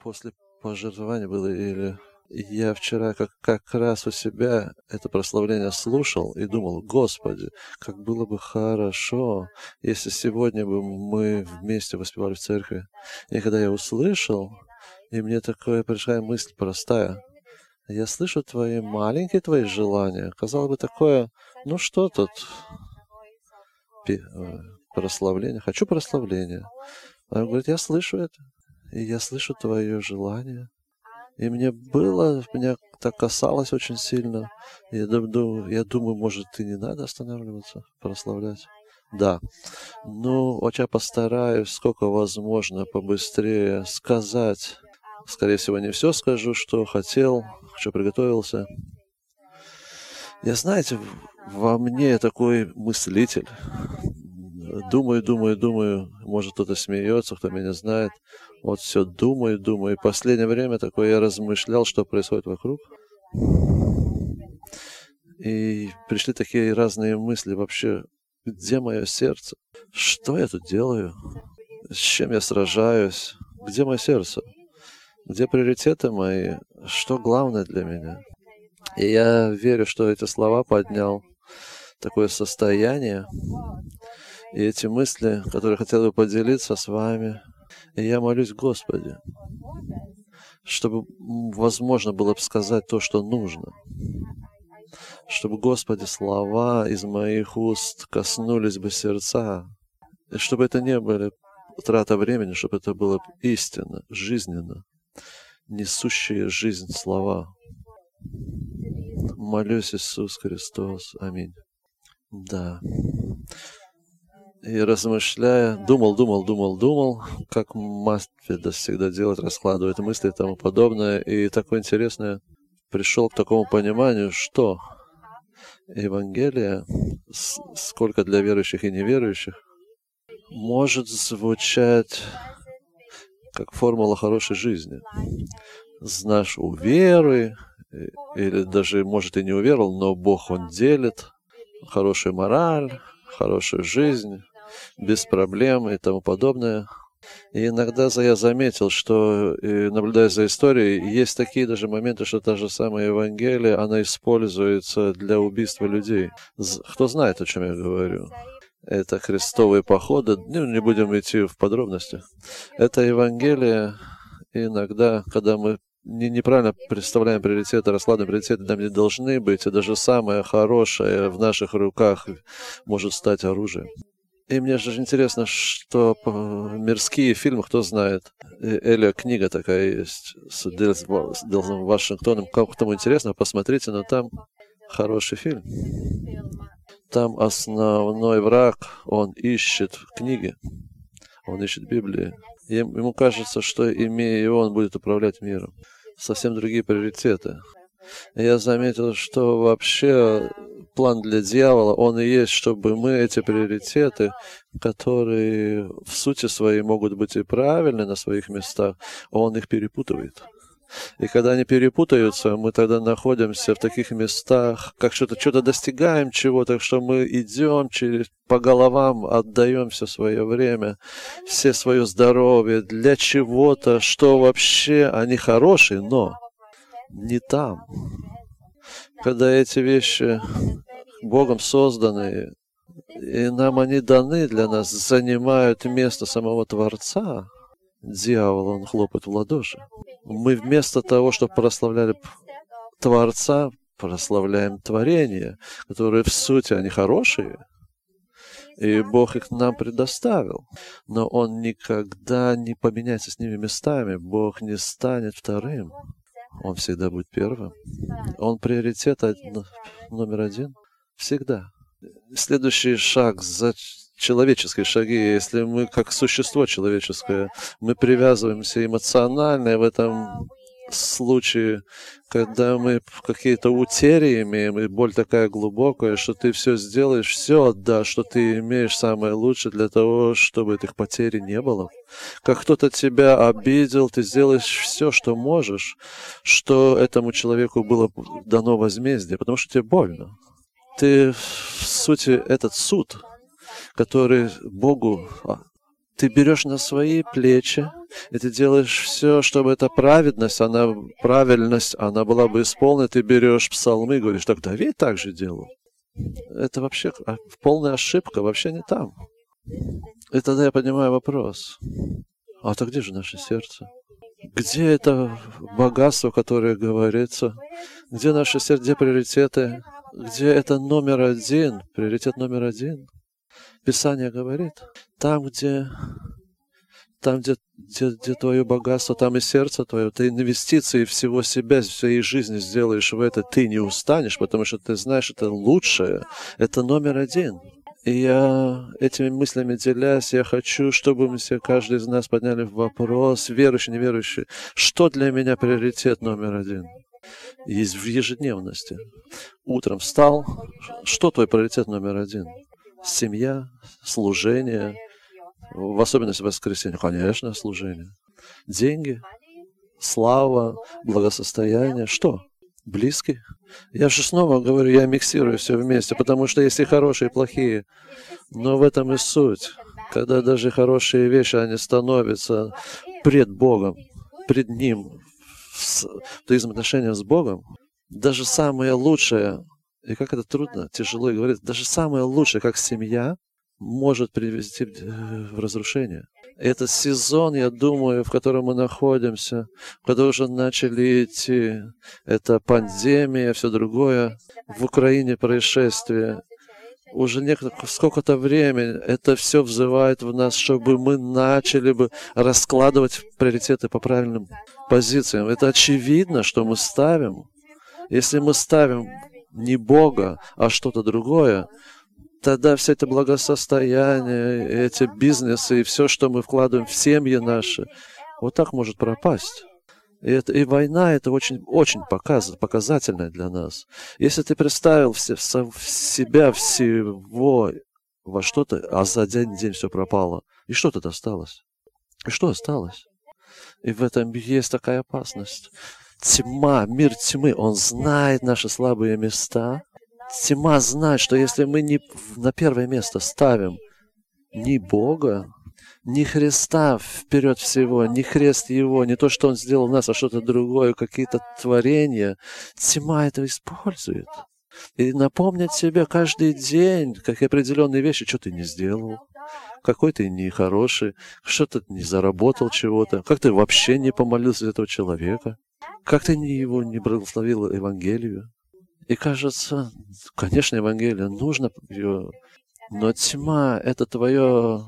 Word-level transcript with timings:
после 0.00 0.32
пожертвования 0.62 1.28
было 1.28 1.48
или 1.48 1.98
я 2.30 2.74
вчера 2.74 3.12
как, 3.12 3.30
как 3.40 3.74
раз 3.74 4.06
у 4.06 4.12
себя 4.12 4.72
это 4.88 5.08
прославление 5.08 5.72
слушал 5.72 6.32
и 6.32 6.46
думал, 6.46 6.80
Господи, 6.80 7.48
как 7.80 7.98
было 7.98 8.24
бы 8.24 8.38
хорошо, 8.38 9.48
если 9.82 10.10
сегодня 10.10 10.64
бы 10.64 10.80
мы 10.80 11.44
вместе 11.44 11.96
воспевали 11.96 12.34
в 12.34 12.38
церкви. 12.38 12.86
И 13.30 13.40
когда 13.40 13.60
я 13.60 13.72
услышал, 13.72 14.52
и 15.10 15.20
мне 15.22 15.40
такая 15.40 15.82
пришла 15.82 16.20
мысль 16.20 16.54
простая, 16.56 17.20
я 17.88 18.06
слышу 18.06 18.44
твои 18.44 18.80
маленькие 18.80 19.40
твои 19.40 19.64
желания. 19.64 20.30
Казалось 20.36 20.68
бы, 20.68 20.76
такое, 20.76 21.30
ну 21.64 21.78
что 21.78 22.08
тут? 22.08 22.30
Э, 24.08 24.14
прославление. 24.94 25.60
Хочу 25.60 25.84
прославления. 25.84 26.64
Он 27.30 27.46
говорит, 27.46 27.66
я 27.66 27.76
слышу 27.76 28.18
это. 28.18 28.40
И 28.92 29.02
я 29.02 29.20
слышу 29.20 29.54
твое 29.54 30.00
желание. 30.00 30.68
И 31.36 31.48
мне 31.48 31.72
было, 31.72 32.44
меня 32.52 32.76
так 33.00 33.16
касалось 33.16 33.72
очень 33.72 33.96
сильно. 33.96 34.50
Я 34.90 35.06
думаю, 35.06 35.68
я 35.68 35.84
думаю, 35.84 36.16
может, 36.16 36.46
и 36.58 36.64
не 36.64 36.76
надо 36.76 37.04
останавливаться, 37.04 37.82
прославлять. 38.00 38.66
Да. 39.12 39.40
Ну, 40.04 40.60
вот 40.60 40.78
я 40.78 40.86
постараюсь, 40.86 41.70
сколько 41.70 42.06
возможно, 42.06 42.84
побыстрее 42.84 43.84
сказать. 43.86 44.76
Скорее 45.26 45.56
всего, 45.56 45.78
не 45.78 45.90
все 45.92 46.12
скажу, 46.12 46.54
что 46.54 46.84
хотел, 46.84 47.44
что 47.76 47.92
приготовился. 47.92 48.66
Я, 50.42 50.54
знаете, 50.54 50.98
во 51.48 51.78
мне 51.78 52.18
такой 52.18 52.72
мыслитель. 52.74 53.48
Думаю, 54.90 55.22
думаю, 55.22 55.56
думаю. 55.56 56.10
Может, 56.22 56.52
кто-то 56.52 56.74
смеется, 56.74 57.34
кто 57.34 57.50
меня 57.50 57.72
знает. 57.72 58.12
Вот 58.62 58.80
все 58.80 59.04
думаю, 59.04 59.58
думаю. 59.58 59.96
И 59.96 60.02
последнее 60.02 60.46
время 60.46 60.78
такое 60.78 61.10
я 61.10 61.20
размышлял, 61.20 61.84
что 61.84 62.04
происходит 62.04 62.46
вокруг. 62.46 62.78
И 65.44 65.90
пришли 66.08 66.32
такие 66.32 66.72
разные 66.72 67.16
мысли 67.16 67.54
вообще. 67.54 68.04
Где 68.44 68.80
мое 68.80 69.06
сердце? 69.06 69.56
Что 69.92 70.38
я 70.38 70.46
тут 70.46 70.62
делаю? 70.68 71.14
С 71.90 71.96
чем 71.96 72.30
я 72.30 72.40
сражаюсь? 72.40 73.34
Где 73.66 73.84
мое 73.84 73.98
сердце? 73.98 74.40
Где 75.26 75.48
приоритеты 75.48 76.10
мои? 76.10 76.54
Что 76.86 77.18
главное 77.18 77.64
для 77.64 77.84
меня? 77.84 78.20
И 78.96 79.10
я 79.10 79.50
верю, 79.50 79.84
что 79.84 80.10
эти 80.10 80.26
слова 80.26 80.62
поднял 80.62 81.22
такое 82.00 82.28
состояние, 82.28 83.26
и 84.52 84.62
эти 84.62 84.86
мысли, 84.86 85.42
которые 85.50 85.76
хотел 85.76 86.04
бы 86.04 86.12
поделиться 86.12 86.76
с 86.76 86.88
вами. 86.88 87.40
И 87.94 88.02
я 88.04 88.20
молюсь 88.20 88.52
Господи, 88.52 89.16
чтобы 90.64 91.06
возможно 91.54 92.12
было 92.12 92.34
бы 92.34 92.40
сказать 92.40 92.86
то, 92.88 93.00
что 93.00 93.22
нужно. 93.22 93.72
Чтобы, 95.28 95.58
Господи, 95.58 96.04
слова 96.04 96.88
из 96.88 97.04
моих 97.04 97.56
уст 97.56 98.06
коснулись 98.06 98.78
бы 98.78 98.90
сердца. 98.90 99.66
И 100.30 100.38
чтобы 100.38 100.64
это 100.64 100.80
не 100.80 100.98
были 100.98 101.30
трата 101.84 102.16
времени, 102.16 102.52
чтобы 102.52 102.78
это 102.78 102.94
было 102.94 103.18
истинно, 103.40 104.02
жизненно, 104.08 104.84
несущие 105.68 106.48
жизнь 106.48 106.92
слова. 106.92 107.54
Молюсь, 109.36 109.94
Иисус 109.94 110.36
Христос. 110.36 111.14
Аминь. 111.20 111.54
Да. 112.30 112.80
И 114.62 114.78
размышляя, 114.78 115.76
думал, 115.86 116.14
думал, 116.14 116.44
думал, 116.44 116.76
думал, 116.76 117.22
как 117.48 117.74
Масфидас 117.74 118.74
всегда 118.74 119.10
делает, 119.10 119.38
раскладывает 119.38 119.98
мысли 119.98 120.28
и 120.28 120.32
тому 120.32 120.56
подобное. 120.56 121.20
И 121.20 121.48
такое 121.48 121.78
интересное, 121.78 122.40
пришел 122.90 123.30
к 123.30 123.34
такому 123.34 123.64
пониманию, 123.64 124.30
что 124.32 124.78
Евангелие, 125.88 126.84
сколько 127.74 128.22
для 128.22 128.42
верующих 128.42 128.84
и 128.84 128.90
неверующих, 128.90 129.54
может 130.50 131.08
звучать 131.08 132.22
как 133.54 133.72
формула 133.72 134.14
хорошей 134.14 134.56
жизни. 134.56 135.00
Знаешь, 136.00 136.58
у 136.58 136.74
веры, 136.74 137.56
или 138.36 138.62
даже, 138.62 139.04
может, 139.04 139.36
и 139.36 139.42
не 139.42 139.52
уверовал, 139.52 139.98
но 139.98 140.14
Бог, 140.14 140.50
Он 140.50 140.68
делит 140.68 141.30
хорошую 141.88 142.34
мораль, 142.34 143.00
хорошую 143.24 143.84
жизнь, 143.84 144.42
без 144.98 145.26
проблем 145.26 145.88
и 145.88 145.98
тому 145.98 146.20
подобное. 146.20 146.86
И 147.52 147.66
иногда 147.66 148.08
я 148.16 148.34
заметил, 148.34 148.88
что, 148.88 149.54
наблюдая 149.62 150.28
за 150.30 150.46
историей, 150.46 151.00
есть 151.12 151.36
такие 151.36 151.66
даже 151.66 151.86
моменты, 151.86 152.24
что 152.24 152.40
та 152.40 152.56
же 152.56 152.70
самая 152.70 153.08
Евангелие, 153.08 153.74
она 153.74 154.00
используется 154.00 155.12
для 155.12 155.38
убийства 155.38 155.84
людей. 155.84 156.30
Кто 156.92 157.08
знает, 157.08 157.40
о 157.40 157.46
чем 157.46 157.64
я 157.64 157.74
говорю? 157.74 158.30
Это 158.86 159.18
крестовые 159.18 159.82
походы. 159.82 160.36
Ну, 160.38 160.64
не 160.64 160.80
будем 160.80 161.16
идти 161.18 161.42
в 161.42 161.58
подробности. 161.58 162.22
Это 162.78 163.02
Евангелие 163.02 163.94
иногда, 164.54 165.22
когда 165.30 165.58
мы 165.58 165.78
не, 166.04 166.30
неправильно 166.30 166.74
представляем 166.88 167.42
приоритеты, 167.42 167.92
раскладываем 167.92 168.28
приоритеты, 168.28 168.64
там 168.64 168.80
не 168.80 168.88
должны 168.88 169.38
быть, 169.38 169.66
и 169.66 169.70
даже 169.70 169.94
самое 169.96 170.42
хорошее 170.42 171.28
в 171.28 171.38
наших 171.38 171.74
руках 171.74 172.26
может 172.86 173.12
стать 173.12 173.44
оружием. 173.44 173.88
И 174.50 174.58
мне 174.58 174.78
же 174.78 175.00
интересно, 175.00 175.46
что 175.46 176.16
мирские 176.26 177.34
фильмы, 177.34 177.62
кто 177.62 177.82
знает, 177.82 178.32
Эля 178.60 179.12
книга 179.12 179.48
такая 179.48 179.98
есть 179.98 180.34
с 180.50 180.68
Делзом 180.68 181.84
Вашингтоном. 181.84 182.46
Кому 182.52 182.92
интересно, 182.92 183.32
посмотрите, 183.32 183.92
но 183.92 184.02
там 184.02 184.28
хороший 184.88 185.38
фильм. 185.38 185.62
Там 187.10 187.38
основной 187.38 188.40
враг, 188.40 188.76
он 189.04 189.30
ищет 189.32 189.96
книги, 190.16 190.56
он 191.46 191.62
ищет 191.62 191.88
Библии. 191.88 192.32
Ему 192.68 193.12
кажется, 193.12 193.62
что 193.62 193.92
имея 193.92 194.42
его, 194.42 194.62
он 194.62 194.72
будет 194.72 194.96
управлять 194.96 195.40
миром. 195.40 195.72
Совсем 196.16 196.56
другие 196.56 196.82
приоритеты. 196.82 197.58
Я 198.34 198.58
заметил, 198.58 199.14
что 199.14 199.60
вообще 199.60 200.50
план 200.94 201.22
для 201.22 201.40
дьявола, 201.40 201.94
он 201.94 202.18
и 202.18 202.26
есть, 202.26 202.52
чтобы 202.52 202.96
мы 202.96 203.12
эти 203.12 203.40
приоритеты, 203.40 204.32
которые 204.80 205.88
в 206.04 206.12
сути 206.12 206.46
своей 206.46 206.82
могут 206.82 207.14
быть 207.14 207.36
и 207.36 207.42
правильны 207.42 208.06
на 208.06 208.16
своих 208.16 208.48
местах, 208.48 208.96
он 209.30 209.56
их 209.56 209.68
перепутывает. 209.68 210.42
И 211.18 211.26
когда 211.28 211.52
они 211.52 211.64
перепутаются, 211.64 212.56
мы 212.56 212.72
тогда 212.72 213.00
находимся 213.00 213.74
в 213.74 213.78
таких 213.78 214.10
местах, 214.10 214.94
как 214.98 215.12
что-то 215.12 215.38
что-то 215.38 215.62
достигаем 215.62 216.30
чего-то, 216.30 216.78
что 216.78 217.00
мы 217.00 217.26
идем 217.30 217.88
через 217.88 218.26
по 218.48 218.58
головам, 218.58 219.26
отдаем 219.26 219.90
все 219.90 220.06
свое 220.06 220.44
время, 220.44 220.98
все 221.46 221.72
свое 221.72 222.06
здоровье 222.06 222.82
для 222.82 223.16
чего-то, 223.16 224.00
что 224.00 224.38
вообще 224.38 225.08
они 225.12 225.36
хорошие, 225.36 226.00
но 226.00 226.34
не 227.10 227.38
там. 227.38 227.84
Когда 229.22 229.50
эти 229.50 229.80
вещи 229.80 230.40
Богом 231.22 231.58
созданы, 231.58 232.54
и 233.20 233.50
нам 233.50 233.78
они 233.78 234.00
даны 234.00 234.48
для 234.48 234.68
нас, 234.68 234.90
занимают 234.90 235.84
место 235.84 236.26
самого 236.26 236.64
Творца, 236.64 237.46
дьявол, 238.02 238.68
он 238.68 238.86
хлопает 238.86 239.26
в 239.26 239.30
ладоши. 239.30 239.78
Мы 240.24 240.56
вместо 240.56 241.02
того, 241.02 241.32
чтобы 241.32 241.54
прославляли 241.54 242.14
Творца, 242.98 243.70
прославляем 243.98 244.78
творение, 244.78 245.58
которые 245.86 246.24
в 246.24 246.32
сути 246.32 246.72
они 246.72 246.88
хорошие, 246.88 247.58
и 248.78 249.02
Бог 249.02 249.36
их 249.36 249.50
нам 249.50 249.76
предоставил. 249.76 250.66
Но 251.06 251.26
Он 251.26 251.60
никогда 251.60 252.56
не 252.56 252.74
поменяется 252.74 253.30
с 253.30 253.38
ними 253.38 253.56
местами. 253.56 254.16
Бог 254.16 254.62
не 254.62 254.78
станет 254.78 255.34
вторым. 255.34 255.92
Он 256.62 256.74
всегда 256.74 257.10
будет 257.10 257.28
первым. 257.30 257.72
Он 258.38 258.58
приоритет 258.58 259.22
номер 260.10 260.40
один. 260.40 260.74
Всегда. 261.16 261.70
Следующий 262.34 262.96
шаг 262.96 263.42
за 263.42 263.74
человеческие 264.16 264.84
шаги, 264.84 265.14
если 265.14 265.62
мы 265.62 265.86
как 265.86 266.12
существо 266.12 266.66
человеческое, 266.66 267.48
мы 267.80 267.94
привязываемся 267.94 268.84
эмоционально 268.84 269.78
в 269.78 269.82
этом 269.82 270.48
случае, 270.94 271.82
когда 272.28 272.78
мы 272.78 273.00
какие-то 273.22 273.70
утери 273.70 274.42
имеем, 274.42 274.78
и 274.78 274.86
боль 274.86 275.12
такая 275.12 275.48
глубокая, 275.48 276.16
что 276.16 276.34
ты 276.34 276.52
все 276.52 276.76
сделаешь, 276.76 277.28
все 277.28 277.64
отдашь, 277.70 278.08
что 278.08 278.22
ты 278.22 278.58
имеешь 278.58 278.96
самое 278.96 279.32
лучшее 279.32 279.72
для 279.72 279.88
того, 279.88 280.34
чтобы 280.34 280.74
этих 280.74 280.94
потерь 280.94 281.40
не 281.40 281.60
было. 281.60 281.88
Как 282.42 282.60
кто-то 282.60 282.90
тебя 282.90 283.48
обидел, 283.48 284.10
ты 284.10 284.22
сделаешь 284.22 284.78
все, 284.82 285.10
что 285.10 285.34
можешь, 285.36 285.96
что 286.42 286.96
этому 286.98 287.32
человеку 287.32 287.82
было 287.84 288.10
дано 288.44 288.76
возмездие, 288.76 289.38
потому 289.38 289.56
что 289.56 289.72
тебе 289.72 289.82
больно. 289.82 290.36
Ты, 290.98 291.32
в 291.32 291.84
сути, 291.84 292.30
этот 292.30 292.74
суд, 292.74 293.22
который 293.94 294.50
Богу 294.62 295.28
а, 295.44 295.62
ты 296.20 296.28
берешь 296.28 296.66
на 296.66 296.76
свои 296.76 297.22
плечи 297.22 297.90
и 298.30 298.38
ты 298.38 298.50
делаешь 298.50 299.04
все, 299.04 299.40
чтобы 299.40 299.72
эта 299.72 299.88
праведность, 299.88 300.60
она, 300.60 300.94
правильность, 301.22 301.96
она 301.98 302.26
была 302.26 302.46
бы 302.46 302.60
исполнена, 302.60 303.08
ты 303.08 303.22
берешь 303.22 303.70
псалмы 303.70 304.16
и 304.16 304.20
говоришь, 304.20 304.44
так 304.44 304.60
Давид 304.60 304.98
так 304.98 305.16
же 305.16 305.32
делал. 305.32 305.66
Это 306.50 306.82
вообще 306.82 307.12
а, 307.26 307.36
полная 307.62 307.94
ошибка, 307.94 308.42
вообще 308.42 308.72
не 308.72 308.82
там. 308.86 309.14
И 310.32 310.40
тогда 310.42 310.64
я 310.64 310.72
понимаю 310.72 311.10
вопрос. 311.12 311.78
А 312.62 312.74
то 312.74 312.84
где 312.84 313.00
же 313.00 313.14
наше 313.14 313.38
сердце? 313.38 313.88
Где 314.54 314.90
это 314.90 315.38
богатство, 315.78 316.30
которое 316.30 316.76
говорится? 316.76 317.54
Где 318.10 318.34
наше 318.34 318.60
сердце, 318.60 318.82
где 318.82 318.94
приоритеты? 318.94 319.82
Где 320.12 320.48
это 320.48 320.78
номер 320.78 321.20
один, 321.20 321.80
приоритет 321.94 322.36
номер 322.36 322.64
один? 322.64 323.06
Писание 323.84 324.30
говорит, 324.30 324.72
там, 325.18 325.44
где 325.44 325.86
там, 327.20 327.40
где, 327.40 327.56
где, 327.76 328.10
где 328.10 328.34
твое 328.34 328.64
богатство, 328.64 329.14
там 329.14 329.36
и 329.36 329.40
сердце 329.40 329.84
твое, 329.84 330.10
ты 330.10 330.28
инвестиции 330.28 331.04
всего 331.04 331.42
себя, 331.42 331.82
всей 331.82 332.22
жизни 332.22 332.58
сделаешь 332.58 333.12
в 333.12 333.20
это, 333.20 333.42
ты 333.42 333.68
не 333.68 333.78
устанешь, 333.78 334.38
потому 334.38 334.64
что 334.64 334.78
ты 334.78 334.96
знаешь, 334.96 335.30
это 335.30 335.50
лучшее, 335.50 336.24
это 336.58 336.82
номер 336.82 337.18
один. 337.18 337.60
И 338.04 338.12
я 338.12 338.88
этими 338.98 339.28
мыслями 339.28 339.76
делясь, 339.76 340.32
я 340.32 340.42
хочу, 340.42 340.90
чтобы 340.90 341.28
мы 341.28 341.36
все, 341.36 341.58
каждый 341.58 341.98
из 341.98 342.06
нас 342.06 342.28
подняли 342.28 342.62
вопрос, 342.62 343.50
верующий, 343.50 343.92
неверующий, 343.92 344.46
что 344.74 345.10
для 345.10 345.30
меня 345.30 345.56
приоритет 345.56 346.22
номер 346.22 346.54
один? 346.54 346.86
Есть 347.66 347.96
в 347.96 348.04
ежедневности. 348.06 348.96
Утром 349.66 349.98
встал, 349.98 350.46
что 351.04 351.30
твой 351.30 351.46
приоритет 351.46 351.88
номер 351.88 352.16
один? 352.16 352.46
Семья, 353.04 353.68
служение, 354.02 354.94
в 355.72 356.00
особенности 356.00 356.42
воскресенье, 356.42 356.98
конечно, 356.98 357.54
служение. 357.54 358.08
Деньги, 358.66 359.20
слава, 359.98 360.76
благосостояние. 361.04 362.06
Что? 362.06 362.42
Близкие? 362.84 363.42
Я 363.92 364.08
же 364.08 364.22
снова 364.22 364.60
говорю, 364.60 364.90
я 364.90 365.06
миксирую 365.06 365.58
все 365.58 365.76
вместе, 365.76 366.14
потому 366.14 366.46
что 366.46 366.60
есть 366.60 366.80
и 366.80 366.84
хорошие, 366.84 367.28
и 367.28 367.32
плохие. 367.32 367.84
Но 368.50 368.76
в 368.76 368.82
этом 368.82 369.12
и 369.12 369.16
суть. 369.16 369.70
Когда 370.12 370.42
даже 370.42 370.70
хорошие 370.70 371.28
вещи, 371.28 371.56
они 371.56 371.76
становятся 371.76 372.72
пред 373.22 373.50
Богом, 373.50 373.96
пред 374.48 374.68
Ним, 374.68 375.20
в 375.72 376.04
взаимоотношениях 376.48 377.14
с 377.14 377.22
Богом, 377.22 377.62
даже 378.08 378.44
самое 378.44 378.92
лучшее, 378.92 379.64
и 380.02 380.14
как 380.14 380.32
это 380.32 380.42
трудно, 380.42 380.88
тяжело 380.92 381.30
и 381.30 381.36
говорить, 381.36 381.60
даже 381.62 381.84
самое 381.84 382.24
лучшее, 382.24 382.60
как 382.60 382.76
семья, 382.76 383.36
может 383.78 384.32
привести 384.32 384.84
в 384.84 385.58
разрушение. 385.58 386.24
Это 386.56 386.86
сезон, 386.86 387.54
я 387.54 387.70
думаю, 387.70 388.22
в 388.22 388.30
котором 388.30 388.66
мы 388.66 388.74
находимся, 388.74 389.66
когда 390.04 390.26
уже 390.26 390.46
начали 390.46 391.24
идти. 391.24 391.80
Это 392.26 392.60
пандемия, 392.60 393.54
все 393.54 393.70
другое. 393.70 394.36
В 394.68 394.84
Украине 394.84 395.38
происшествие. 395.38 396.42
Уже 397.12 397.56
сколько-то 397.86 398.36
времени 398.36 399.02
это 399.04 399.34
все 399.34 399.62
взывает 399.62 400.22
в 400.22 400.32
нас, 400.34 400.54
чтобы 400.54 400.98
мы 400.98 401.16
начали 401.16 401.92
бы 401.92 402.10
раскладывать 402.34 403.22
приоритеты 403.38 403.88
по 403.88 403.98
правильным 403.98 404.46
позициям. 404.90 405.48
Это 405.48 405.68
очевидно, 405.68 406.42
что 406.42 406.64
мы 406.64 406.76
ставим. 406.76 407.44
Если 408.10 408.38
мы 408.38 408.52
ставим 408.54 409.08
не 409.52 409.76
Бога, 409.76 410.38
а 410.56 410.70
что-то 410.70 411.02
другое, 411.02 411.68
тогда 412.42 412.76
все 412.76 412.92
это 412.92 413.06
благосостояние, 413.06 414.86
эти 414.86 415.04
бизнесы 415.04 415.80
и 415.80 415.82
все, 415.82 416.08
что 416.08 416.28
мы 416.28 416.42
вкладываем 416.42 416.86
в 416.86 416.94
семьи 416.94 417.36
наши, 417.36 417.86
вот 418.40 418.54
так 418.54 418.72
может 418.72 418.96
пропасть. 418.96 419.64
И, 420.22 420.30
это, 420.30 420.52
и 420.52 420.64
война 420.64 421.14
это 421.14 421.30
очень, 421.30 421.62
очень 421.66 422.02
показ, 422.08 422.50
показательная 422.50 423.30
для 423.30 423.48
нас. 423.48 423.86
Если 424.18 424.42
ты 424.42 424.54
представил 424.54 425.12
все, 425.12 425.34
в 425.34 425.82
себя 425.82 426.52
всего 426.52 427.72
во 428.24 428.42
что-то, 428.42 428.86
а 428.90 429.04
за 429.04 429.22
один 429.22 429.54
день 429.56 429.72
все 429.72 429.88
пропало, 429.88 430.42
и 430.66 430.72
что 430.72 430.90
тут 430.90 431.06
осталось? 431.06 431.62
И 432.26 432.30
что 432.30 432.48
осталось? 432.48 433.06
И 433.82 433.92
в 433.92 434.02
этом 434.02 434.32
есть 434.32 434.70
такая 434.70 435.00
опасность. 435.00 435.70
Тьма, 436.22 436.86
мир 436.86 437.14
тьмы, 437.14 437.54
он 437.56 437.74
знает 437.74 438.42
наши 438.42 438.68
слабые 438.68 439.16
места, 439.16 439.82
Тьма 440.30 440.78
знает, 440.80 441.20
что 441.20 441.34
если 441.34 441.64
мы 441.64 441.82
не 441.82 442.00
на 442.36 442.52
первое 442.52 442.86
место 442.86 443.18
ставим 443.18 443.78
ни 444.52 444.78
Бога, 444.78 445.52
ни 446.04 446.22
Христа 446.24 446.98
вперед 446.98 447.58
всего, 447.58 448.06
ни 448.06 448.22
хрест 448.22 448.70
Его, 448.70 449.04
не 449.04 449.16
то, 449.16 449.28
что 449.28 449.48
Он 449.48 449.56
сделал 449.56 449.88
нас, 449.88 450.08
а 450.08 450.14
что-то 450.14 450.40
другое, 450.40 450.94
какие-то 450.94 451.40
творения, 451.60 452.36
тьма 452.76 453.26
это 453.26 453.44
использует. 453.44 454.28
И 454.96 455.12
напомнить 455.12 455.72
себе 455.72 456.06
каждый 456.06 456.54
день, 456.54 457.14
как 457.14 457.42
определенные 457.42 458.02
вещи, 458.02 458.24
что 458.24 458.38
ты 458.38 458.52
не 458.52 458.62
сделал, 458.62 459.18
какой 459.82 460.12
ты 460.12 460.30
нехороший, 460.30 461.14
что 461.42 461.66
ты 461.66 461.82
не 461.88 462.02
заработал 462.02 462.70
чего-то, 462.70 463.22
как 463.24 463.40
ты 463.40 463.52
вообще 463.52 463.98
не 463.98 464.12
помолился 464.12 464.64
за 464.64 464.70
этого 464.70 464.86
человека, 464.86 465.56
как 466.04 466.24
ты 466.24 466.32
его 466.32 466.82
не 466.82 466.98
благословил 466.98 467.70
Евангелию. 467.70 468.50
И 469.06 469.16
кажется, 469.16 469.90
конечно, 470.34 470.76
Евангелие 470.76 471.28
нужно 471.28 471.70
ее, 471.88 472.30
но 472.90 473.12
тьма— 473.12 473.80
это 473.84 474.06
твое 474.06 474.86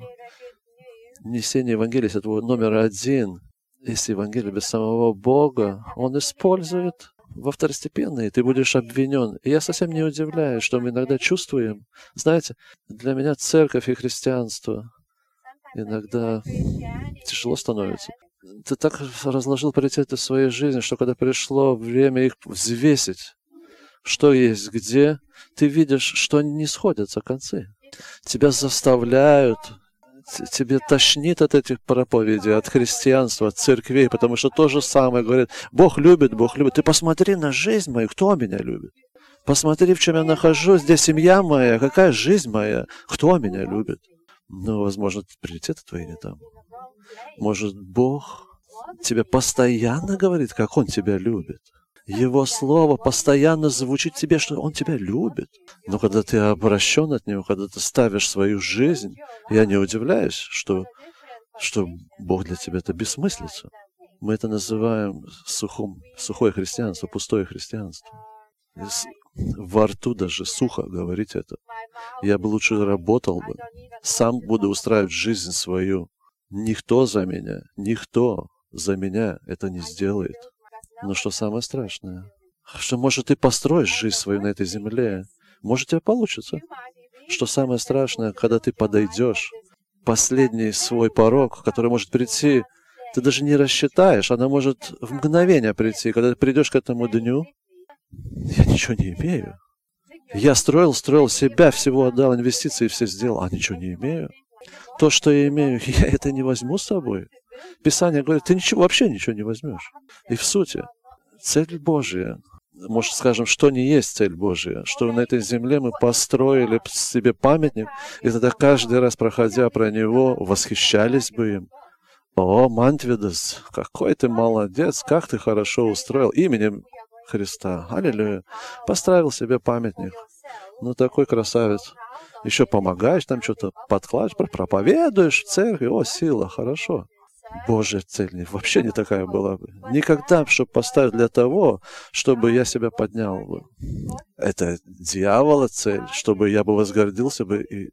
несение 1.25 1.73
Евангелия, 1.73 2.09
это 2.09 2.21
твой 2.21 2.43
номер 2.43 2.75
один. 2.75 3.41
Если 3.81 4.13
Евангелие 4.13 4.53
без 4.53 4.65
самого 4.65 5.13
Бога, 5.13 5.85
он 5.97 6.17
использует 6.19 7.13
во 7.35 7.51
второстепенные, 7.51 8.31
ты 8.31 8.45
будешь 8.45 8.77
обвинен. 8.77 9.37
И 9.43 9.51
я 9.51 9.61
совсем 9.61 9.91
не 9.91 10.03
удивляюсь, 10.03 10.63
что 10.63 10.81
мы 10.81 10.91
иногда 10.91 11.19
чувствуем. 11.19 11.87
Знаете, 12.15 12.55
для 12.89 13.15
меня 13.15 13.35
церковь 13.35 13.89
и 13.89 13.95
христианство 13.95 14.91
иногда 15.75 16.43
тяжело 17.27 17.57
становится. 17.57 18.13
Ты 18.65 18.75
так 18.75 19.01
разложил 19.25 19.73
приоритеты 19.73 20.17
своей 20.17 20.51
жизни, 20.51 20.81
что 20.81 20.97
когда 20.97 21.15
пришло 21.15 21.77
время 21.77 22.27
их 22.27 22.35
взвесить, 22.45 23.35
что 24.03 24.33
есть 24.33 24.71
где, 24.73 25.21
ты 25.55 25.69
видишь, 25.69 26.03
что 26.03 26.39
они 26.39 26.53
не 26.53 26.67
сходятся 26.67 27.21
концы. 27.21 27.69
Тебя 28.25 28.51
заставляют, 28.51 29.59
тебе 30.51 30.81
тошнит 30.89 31.41
от 31.41 31.55
этих 31.55 31.81
проповедей, 31.83 32.57
от 32.57 32.69
христианства, 32.69 33.49
от 33.49 33.59
церквей, 33.59 34.09
потому 34.09 34.35
что 34.35 34.49
то 34.51 34.69
же 34.69 34.83
самое 34.83 35.25
говорит, 35.25 35.51
Бог 35.71 35.99
любит, 35.99 36.35
Бог 36.35 36.57
любит. 36.57 36.75
Ты 36.75 36.83
посмотри 36.83 37.37
на 37.37 37.53
жизнь 37.53 37.93
мою, 37.93 38.09
кто 38.09 38.35
меня 38.35 38.59
любит. 38.59 38.93
Посмотри, 39.45 39.95
в 39.95 40.01
чем 40.01 40.17
я 40.17 40.25
нахожусь, 40.25 40.83
где 40.83 40.97
семья 40.97 41.43
моя, 41.43 41.79
какая 41.79 42.11
жизнь 42.11 42.51
моя, 42.51 42.87
кто 43.07 43.39
меня 43.39 43.65
любит. 43.65 44.01
Ну, 44.53 44.81
возможно, 44.81 45.23
приоритеты 45.41 45.83
твои 45.83 46.07
не 46.07 46.17
там. 46.17 46.39
Может, 47.39 47.75
Бог 47.75 48.47
тебе 49.03 49.25
постоянно 49.25 50.19
говорит, 50.19 50.53
как 50.53 50.77
Он 50.77 50.87
тебя 50.87 51.17
любит. 51.17 51.61
Его 52.07 52.45
слово 52.45 52.97
постоянно 52.97 53.71
звучит 53.71 54.15
тебе, 54.15 54.39
что 54.39 54.61
Он 54.61 54.73
тебя 54.73 54.97
любит. 54.97 55.49
Но 55.87 55.99
когда 55.99 56.23
ты 56.23 56.37
обращен 56.37 57.13
от 57.13 57.27
Него, 57.27 57.43
когда 57.43 57.67
ты 57.67 57.81
ставишь 57.81 58.29
свою 58.29 58.61
жизнь, 58.61 59.15
я 59.49 59.65
не 59.65 59.77
удивляюсь, 59.77 60.35
что, 60.35 60.85
что 61.59 61.87
Бог 62.19 62.45
для 62.45 62.57
тебя 62.57 62.79
это 62.79 62.93
бессмыслица. 62.93 63.71
Мы 64.21 64.35
это 64.35 64.49
называем 64.49 65.25
сухом, 65.47 66.03
сухое 66.19 66.53
христианство, 66.53 67.07
пустое 67.07 67.47
христианство. 67.47 68.11
Во 69.35 69.87
рту 69.87 70.15
даже 70.15 70.45
сухо 70.45 70.83
говорить 70.83 71.35
это. 71.35 71.57
Я 72.23 72.39
бы 72.39 72.49
лучше 72.49 72.85
работал 72.85 73.41
бы. 73.41 73.57
Сам 74.03 74.41
буду 74.41 74.69
устраивать 74.69 75.11
жизнь 75.11 75.53
свою. 75.53 76.09
Никто 76.51 77.07
за 77.07 77.25
меня, 77.25 77.61
никто 77.77 78.47
за 78.73 78.97
меня 78.97 79.39
это 79.47 79.71
не 79.71 79.81
сделает. 79.81 80.37
Но 81.03 81.15
что 81.15 81.31
самое 81.31 81.63
страшное? 81.63 82.31
Что, 82.77 82.99
может, 82.99 83.27
ты 83.27 83.37
построишь 83.37 83.99
жизнь 83.99 84.17
свою 84.17 84.41
на 84.41 84.49
этой 84.49 84.67
земле. 84.67 85.25
Может, 85.63 85.89
тебе 85.89 86.01
получится. 86.01 86.59
Что 87.29 87.47
самое 87.47 87.79
страшное, 87.79 88.33
когда 88.33 88.59
ты 88.59 88.73
подойдешь, 88.73 89.51
последний 90.05 90.73
свой 90.73 91.11
порог, 91.11 91.63
который 91.65 91.91
может 91.91 92.11
прийти, 92.11 92.65
ты 93.15 93.21
даже 93.21 93.45
не 93.45 93.57
рассчитаешь, 93.57 94.31
она 94.31 94.49
может 94.49 94.93
в 95.01 95.13
мгновение 95.13 95.75
прийти. 95.75 96.13
Когда 96.13 96.31
ты 96.31 96.37
придешь 96.37 96.71
к 96.71 96.77
этому 96.77 97.09
дню, 97.09 97.45
я 98.13 98.65
ничего 98.65 98.95
не 98.95 99.15
имею. 99.15 99.59
Я 100.35 100.55
строил, 100.55 100.95
строил 100.95 101.29
себя, 101.29 101.71
всего 101.71 102.07
отдал, 102.07 102.35
инвестиции 102.35 102.89
все 102.89 103.07
сделал, 103.07 103.43
а 103.43 103.49
ничего 103.51 103.79
не 103.79 103.95
имею. 103.95 104.31
То, 104.99 105.11
что 105.11 105.31
я 105.31 105.49
имею, 105.49 105.81
я 105.87 106.07
это 106.07 106.33
не 106.33 106.43
возьму 106.43 106.79
с 106.79 106.85
собой. 106.85 107.27
Писание 107.83 108.23
говорит, 108.23 108.45
ты 108.45 108.55
ничего, 108.55 108.83
вообще 108.83 109.09
ничего 109.09 109.35
не 109.35 109.43
возьмешь. 109.43 109.93
И 110.29 110.37
в 110.37 110.45
сути, 110.45 110.83
цель 111.41 111.79
Божья, 111.79 112.39
может, 112.75 113.15
скажем, 113.15 113.47
что 113.47 113.71
не 113.71 113.87
есть 113.87 114.17
цель 114.17 114.35
Божья, 114.35 114.83
что 114.85 115.13
на 115.13 115.21
этой 115.21 115.41
земле 115.41 115.81
мы 115.81 115.91
построили 116.01 116.81
себе 116.87 117.35
памятник, 117.35 117.89
и 118.23 118.31
тогда 118.31 118.51
каждый 118.51 119.01
раз, 119.01 119.17
проходя 119.17 119.69
про 119.71 119.91
него, 119.91 120.35
восхищались 120.37 121.31
бы 121.31 121.55
им. 121.55 121.69
О, 122.35 122.71
Мантвидес, 122.71 123.63
какой 123.73 124.15
ты 124.15 124.29
молодец, 124.29 125.05
как 125.07 125.29
ты 125.29 125.37
хорошо 125.37 125.87
устроил 125.87 126.31
именем 126.31 126.85
Христа. 127.33 127.87
Аллилуйя. 127.91 128.45
Поставил 128.87 129.31
себе 129.31 129.59
памятник. 129.59 130.13
Ну, 130.83 130.95
такой 130.95 131.25
красавец. 131.25 131.95
Еще 132.45 132.67
помогаешь 132.67 133.25
там 133.25 133.41
что-то, 133.41 133.71
подкладываешь, 133.89 134.51
проповедуешь 134.53 135.43
в 135.43 135.49
церкви. 135.49 135.87
О, 135.87 136.05
сила, 136.05 136.49
хорошо. 136.49 137.07
Божья 137.67 138.01
цель 138.07 138.47
вообще 138.51 138.83
не 138.83 138.91
такая 138.91 139.27
была 139.27 139.57
бы. 139.57 139.69
Никогда, 139.91 140.45
чтобы 140.47 140.71
поставить 140.71 141.13
для 141.13 141.29
того, 141.29 141.81
чтобы 142.11 142.53
я 142.53 142.65
себя 142.67 142.91
поднял 142.91 143.39
бы. 143.47 143.63
Это 144.37 144.77
дьявола 144.85 145.69
цель, 145.69 146.07
чтобы 146.13 146.51
я 146.51 146.65
бы 146.65 146.77
возгордился 146.77 147.45
бы 147.47 147.63
и 147.63 147.91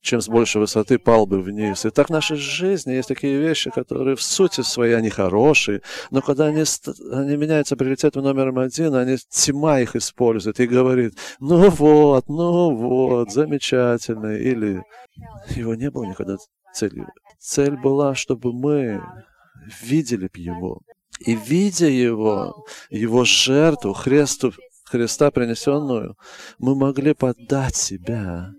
чем 0.00 0.20
с 0.20 0.28
большей 0.28 0.60
высоты 0.60 0.98
пал 0.98 1.26
бы 1.26 1.40
вниз. 1.40 1.84
И 1.84 1.90
так 1.90 2.08
в 2.08 2.12
нашей 2.12 2.36
жизни 2.36 2.92
есть 2.92 3.08
такие 3.08 3.38
вещи, 3.38 3.70
которые 3.70 4.16
в 4.16 4.22
сути 4.22 4.62
своей, 4.62 4.94
они 4.94 5.10
хорошие, 5.10 5.82
но 6.10 6.22
когда 6.22 6.46
они, 6.46 6.64
они 7.12 7.36
меняются 7.36 7.76
приоритетом 7.76 8.24
номером 8.24 8.58
один, 8.58 8.94
они 8.94 9.18
тьма 9.28 9.80
их 9.80 9.96
использует 9.96 10.58
и 10.60 10.66
говорит, 10.66 11.14
ну 11.38 11.68
вот, 11.68 12.28
ну 12.28 12.74
вот, 12.74 13.30
замечательно, 13.30 14.36
или 14.36 14.82
его 15.50 15.74
не 15.74 15.90
было 15.90 16.04
никогда 16.04 16.36
целью. 16.72 17.08
Цель 17.38 17.76
была, 17.76 18.14
чтобы 18.14 18.52
мы 18.52 19.02
видели 19.82 20.28
б 20.28 20.38
его. 20.38 20.80
И 21.20 21.34
видя 21.34 21.88
его, 21.88 22.64
его 22.88 23.24
жертву, 23.24 23.92
Христу, 23.92 24.52
Христа 24.84 25.30
принесенную, 25.30 26.16
мы 26.58 26.74
могли 26.74 27.12
подать 27.14 27.76
себя 27.76 28.54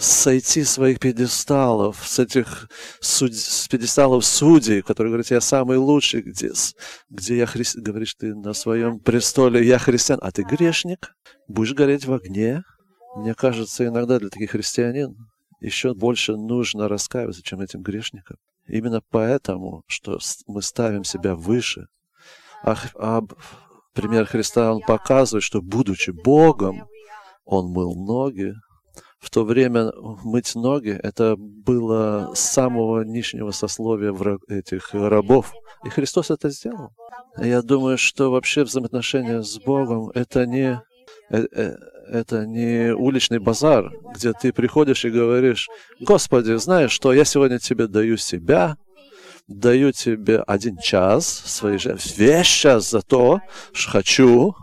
сойти 0.00 0.64
с 0.64 0.72
своих 0.72 0.98
пьедесталов, 0.98 2.00
с 2.02 2.18
этих 2.18 2.68
суд... 3.00 3.34
с 3.34 3.68
пьедесталов 3.68 4.24
судей, 4.24 4.80
которые 4.80 5.10
говорят, 5.10 5.30
я 5.30 5.42
самый 5.42 5.76
лучший, 5.76 6.22
где, 6.22 6.50
где 7.10 7.36
я 7.36 7.46
хри... 7.46 7.64
говоришь, 7.74 8.14
ты 8.14 8.34
на 8.34 8.54
своем 8.54 8.98
престоле, 8.98 9.64
я 9.64 9.78
христиан, 9.78 10.18
а 10.22 10.30
ты 10.32 10.42
грешник, 10.42 11.14
будешь 11.48 11.74
гореть 11.74 12.06
в 12.06 12.14
огне. 12.14 12.62
Мне 13.16 13.34
кажется, 13.34 13.86
иногда 13.86 14.18
для 14.18 14.30
таких 14.30 14.52
христианин 14.52 15.16
еще 15.60 15.92
больше 15.92 16.34
нужно 16.34 16.88
раскаиваться, 16.88 17.42
чем 17.42 17.60
этим 17.60 17.82
грешникам. 17.82 18.38
Именно 18.66 19.02
поэтому, 19.10 19.82
что 19.86 20.18
мы 20.46 20.62
ставим 20.62 21.04
себя 21.04 21.34
выше. 21.34 21.88
А, 22.62 22.74
а 22.94 23.20
пример 23.92 24.24
Христа, 24.24 24.72
он 24.72 24.80
показывает, 24.80 25.44
что, 25.44 25.60
будучи 25.60 26.10
Богом, 26.10 26.86
он 27.44 27.70
мыл 27.72 27.94
ноги, 27.94 28.54
в 29.20 29.28
то 29.28 29.44
время 29.44 29.92
мыть 30.24 30.54
ноги– 30.54 30.98
это 31.02 31.36
было 31.36 32.32
самого 32.34 33.02
нижнего 33.02 33.50
сословия 33.50 34.12
враг, 34.12 34.40
этих 34.48 34.94
рабов. 34.94 35.52
И 35.84 35.90
Христос 35.90 36.30
это 36.30 36.48
сделал. 36.48 36.90
Я 37.38 37.62
думаю, 37.62 37.98
что 37.98 38.30
вообще 38.30 38.64
взаимоотношения 38.64 39.42
с 39.42 39.58
Богом– 39.58 40.10
это 40.14 40.46
не, 40.46 40.80
э, 41.30 41.46
э, 41.52 41.76
это 42.08 42.46
не 42.46 42.94
уличный 42.94 43.38
базар, 43.38 43.92
где 44.14 44.32
ты 44.32 44.52
приходишь 44.52 45.04
и 45.04 45.10
говоришь, 45.10 45.68
«Господи, 46.00 46.54
знаешь 46.56 46.90
что, 46.90 47.12
я 47.12 47.24
сегодня 47.24 47.58
тебе 47.58 47.86
даю 47.86 48.16
себя, 48.16 48.78
даю 49.48 49.92
тебе 49.92 50.40
один 50.40 50.78
час 50.78 51.26
своей 51.26 51.78
жизни, 51.78 52.12
весь 52.16 52.46
час 52.46 52.90
за 52.90 53.02
то, 53.02 53.40
что 53.72 53.90
хочу, 53.90 54.54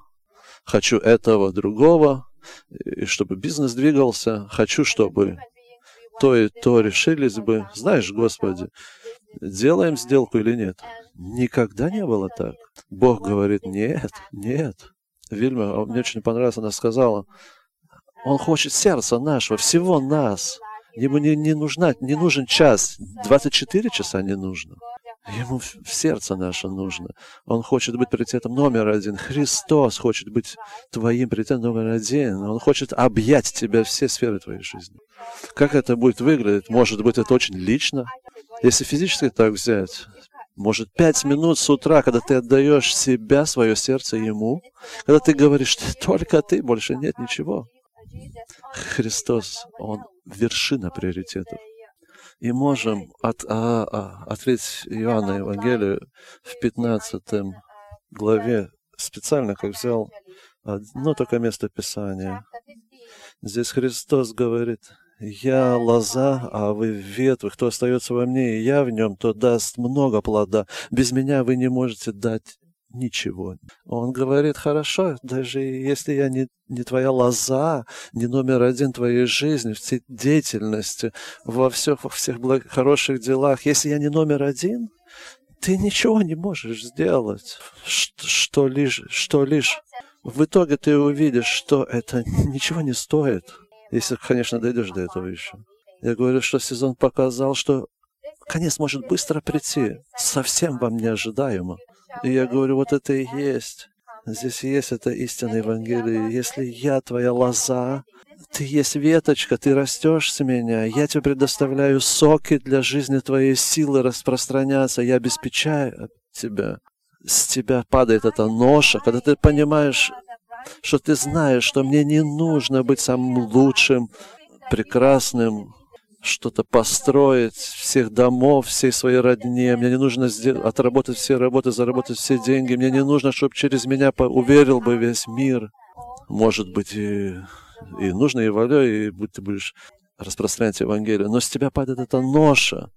хочу 0.66 0.98
этого, 0.98 1.52
другого, 1.52 2.27
чтобы 3.06 3.36
бизнес 3.36 3.74
двигался. 3.74 4.48
Хочу, 4.50 4.84
чтобы 4.84 5.38
то 6.20 6.36
и 6.36 6.50
то 6.50 6.82
решились 6.82 7.36
бы. 7.36 7.68
Знаешь, 7.74 8.12
Господи, 8.12 8.70
делаем 9.42 9.98
сделку 9.98 10.38
или 10.38 10.56
нет? 10.56 10.80
Никогда 11.16 11.90
не 11.90 12.06
было 12.06 12.30
так. 12.30 12.56
Бог 12.90 13.22
говорит, 13.22 13.66
нет, 13.66 14.12
нет. 14.32 14.92
Вильма, 15.30 15.82
а 15.82 15.86
мне 15.86 16.00
очень 16.00 16.22
понравилось, 16.22 16.58
она 16.58 16.72
сказала, 16.72 17.26
Он 18.26 18.38
хочет 18.38 18.74
сердца 18.74 19.20
нашего, 19.20 19.58
всего 19.58 20.00
нас. 20.00 20.60
Ему 20.96 21.20
не, 21.20 21.36
не, 21.36 21.54
нужна, 21.54 21.94
не 22.00 22.16
нужен 22.16 22.46
час, 22.48 22.98
24 23.26 23.90
часа 23.92 24.22
не 24.22 24.36
нужно. 24.36 24.76
Ему 25.28 25.60
в 25.60 25.94
сердце 25.94 26.36
наше 26.36 26.70
нужно. 26.70 27.10
Он 27.46 27.62
хочет 27.62 27.98
быть 27.98 28.10
приоритетом 28.10 28.56
номер 28.56 28.88
один. 28.88 29.18
Христос 29.18 29.98
хочет 29.98 30.30
быть 30.30 30.56
твоим 30.90 31.30
приоритетом 31.30 31.64
номер 31.64 31.88
один. 31.88 32.44
Он 32.44 32.60
хочет 32.60 32.94
объять 32.94 33.52
тебя 33.54 33.84
все 33.84 34.08
сферы 34.08 34.40
твоей 34.40 34.64
жизни. 34.64 34.98
Как 35.54 35.76
это 35.76 35.98
будет 35.98 36.22
выглядеть? 36.22 36.70
Может 36.70 37.04
быть, 37.04 37.18
это 37.18 37.34
очень 37.34 37.56
лично. 37.56 38.06
Если 38.64 38.86
физически 38.86 39.30
так 39.30 39.52
взять, 39.52 40.06
может, 40.56 40.94
пять 40.94 41.24
минут 41.26 41.60
с 41.60 41.70
утра, 41.70 42.02
когда 42.02 42.20
ты 42.20 42.36
отдаешь 42.36 42.96
себя, 42.96 43.46
свое 43.46 43.76
сердце 43.76 44.18
Ему, 44.18 44.62
когда 45.06 45.20
ты 45.20 45.34
говоришь, 45.34 45.70
что 45.70 45.94
только 45.94 46.42
ты, 46.42 46.64
больше 46.64 46.96
нет 46.96 47.20
ничего. 47.20 47.68
Христос, 48.74 49.68
Он 49.78 50.04
вершина 50.26 50.90
приоритетов 50.90 51.60
и 52.40 52.52
можем 52.52 53.12
от, 53.22 53.44
а, 53.48 53.88
а, 53.92 54.24
открыть 54.26 54.84
Иоанна 54.86 55.38
Евангелию 55.38 56.02
в 56.44 56.60
15 56.60 57.54
главе, 58.12 58.70
специально 58.98 59.56
как 59.56 59.76
взял 59.76 60.10
одно 60.64 61.14
только 61.14 61.40
место 61.40 61.70
Писания. 61.70 62.46
Здесь 63.42 63.72
Христос 63.72 64.34
говорит, 64.34 64.82
«Я 65.20 65.78
лоза, 65.78 66.48
а 66.52 66.74
вы 66.74 66.92
ветвы. 66.92 67.50
Кто 67.50 67.68
остается 67.68 68.14
во 68.14 68.26
мне, 68.26 68.58
и 68.58 68.64
я 68.64 68.84
в 68.84 68.90
нем, 68.92 69.16
то 69.16 69.34
даст 69.34 69.78
много 69.78 70.22
плода. 70.22 70.68
Без 70.92 71.12
меня 71.12 71.44
вы 71.44 71.56
не 71.56 71.70
можете 71.70 72.12
дать 72.12 72.58
ничего. 72.98 73.56
Он 73.86 74.12
говорит, 74.12 74.58
хорошо, 74.58 75.18
даже 75.24 75.60
если 75.60 76.14
я 76.14 76.30
не, 76.30 76.48
не 76.68 76.84
твоя 76.84 77.12
лоза, 77.12 77.86
не 78.14 78.28
номер 78.28 78.64
один 78.64 78.92
твоей 78.92 79.26
жизни, 79.26 79.74
в 79.74 79.80
деятельности, 80.08 81.14
во 81.46 81.70
всех, 81.70 82.04
во 82.04 82.10
всех 82.10 82.40
благ... 82.40 82.68
хороших 82.68 83.22
делах, 83.22 83.66
если 83.66 83.90
я 83.90 84.00
не 84.00 84.10
номер 84.10 84.44
один, 84.44 84.90
ты 85.62 85.78
ничего 85.78 86.22
не 86.22 86.36
можешь 86.36 86.84
сделать, 86.84 87.58
что, 87.86 88.28
что 88.28 88.68
лишь, 88.68 89.02
что 89.10 89.46
лишь. 89.46 89.82
В 90.24 90.44
итоге 90.44 90.78
ты 90.78 90.98
увидишь, 90.98 91.48
что 91.48 91.84
это 91.84 92.24
ничего 92.46 92.82
не 92.82 92.94
стоит, 92.94 93.46
если, 93.92 94.16
конечно, 94.16 94.60
дойдешь 94.60 94.92
до 94.92 95.02
этого 95.02 95.28
еще. 95.28 95.58
Я 96.02 96.16
говорю, 96.16 96.42
что 96.42 96.60
сезон 96.60 96.96
показал, 96.96 97.56
что 97.56 97.88
конец 98.48 98.80
может 98.80 99.08
быстро 99.08 99.42
прийти, 99.42 99.98
совсем 100.16 100.78
вам 100.78 100.98
неожидаемо. 100.98 101.78
И 102.24 102.32
я 102.32 102.46
говорю, 102.46 102.76
вот 102.76 102.94
это 102.94 103.14
и 103.14 103.28
есть. 103.36 103.90
Здесь 104.26 104.64
есть 104.64 104.92
эта 104.92 105.12
истина 105.12 105.56
Евангелия. 105.56 106.28
Если 106.28 106.66
я 106.66 107.00
твоя 107.02 107.32
лоза, 107.32 108.04
ты 108.52 108.66
есть 108.66 108.96
веточка, 108.96 109.58
ты 109.58 109.74
растешь 109.74 110.34
с 110.34 110.44
меня, 110.44 110.84
я 110.84 111.08
тебе 111.08 111.22
предоставляю 111.22 112.00
соки 112.02 112.58
для 112.58 112.82
жизни 112.82 113.20
твоей 113.20 113.56
силы 113.56 114.02
распространяться, 114.04 115.02
я 115.02 115.16
обеспечаю 115.16 116.10
тебя. 116.32 116.80
С 117.26 117.48
тебя 117.48 117.84
падает 117.90 118.26
эта 118.26 118.48
ноша, 118.48 119.00
когда 119.00 119.22
ты 119.22 119.36
понимаешь, 119.36 120.12
что 120.82 121.00
ты 121.00 121.16
знаешь, 121.16 121.64
что 121.64 121.84
мне 121.84 122.04
не 122.04 122.24
нужно 122.24 122.84
быть 122.84 123.00
самым 123.00 123.48
лучшим, 123.48 124.10
прекрасным, 124.70 125.74
что-то 126.22 126.64
построить, 126.64 127.56
всех 127.56 128.12
домов, 128.12 128.68
всей 128.68 128.92
своей 128.92 129.20
родне. 129.20 129.76
Мне 129.78 129.90
не 129.90 129.98
нужно 129.98 130.30
отработать 130.64 131.18
все 131.18 131.38
работы, 131.38 131.72
заработать 131.72 132.18
все 132.18 132.40
деньги. 132.40 132.76
Мне 132.76 132.92
не 132.92 133.04
нужно, 133.04 133.32
чтобы 133.32 133.56
через 133.56 133.86
меня 133.86 134.12
уверил 134.18 134.82
бы 134.82 134.98
весь 134.98 135.28
мир. 135.28 135.72
Может 136.28 136.74
быть, 136.74 136.94
и, 136.94 137.36
и 138.00 138.12
нужно 138.12 138.42
и 138.42 138.50
воля, 138.50 138.84
и 138.84 139.10
будь 139.12 139.32
ты 139.32 139.42
будешь 139.42 139.74
распространять 140.18 140.80
Евангелие. 140.80 141.28
Но 141.28 141.40
с 141.40 141.50
тебя 141.50 141.70
падает 141.70 142.00
эта 142.00 142.22
ноша. 142.22 142.90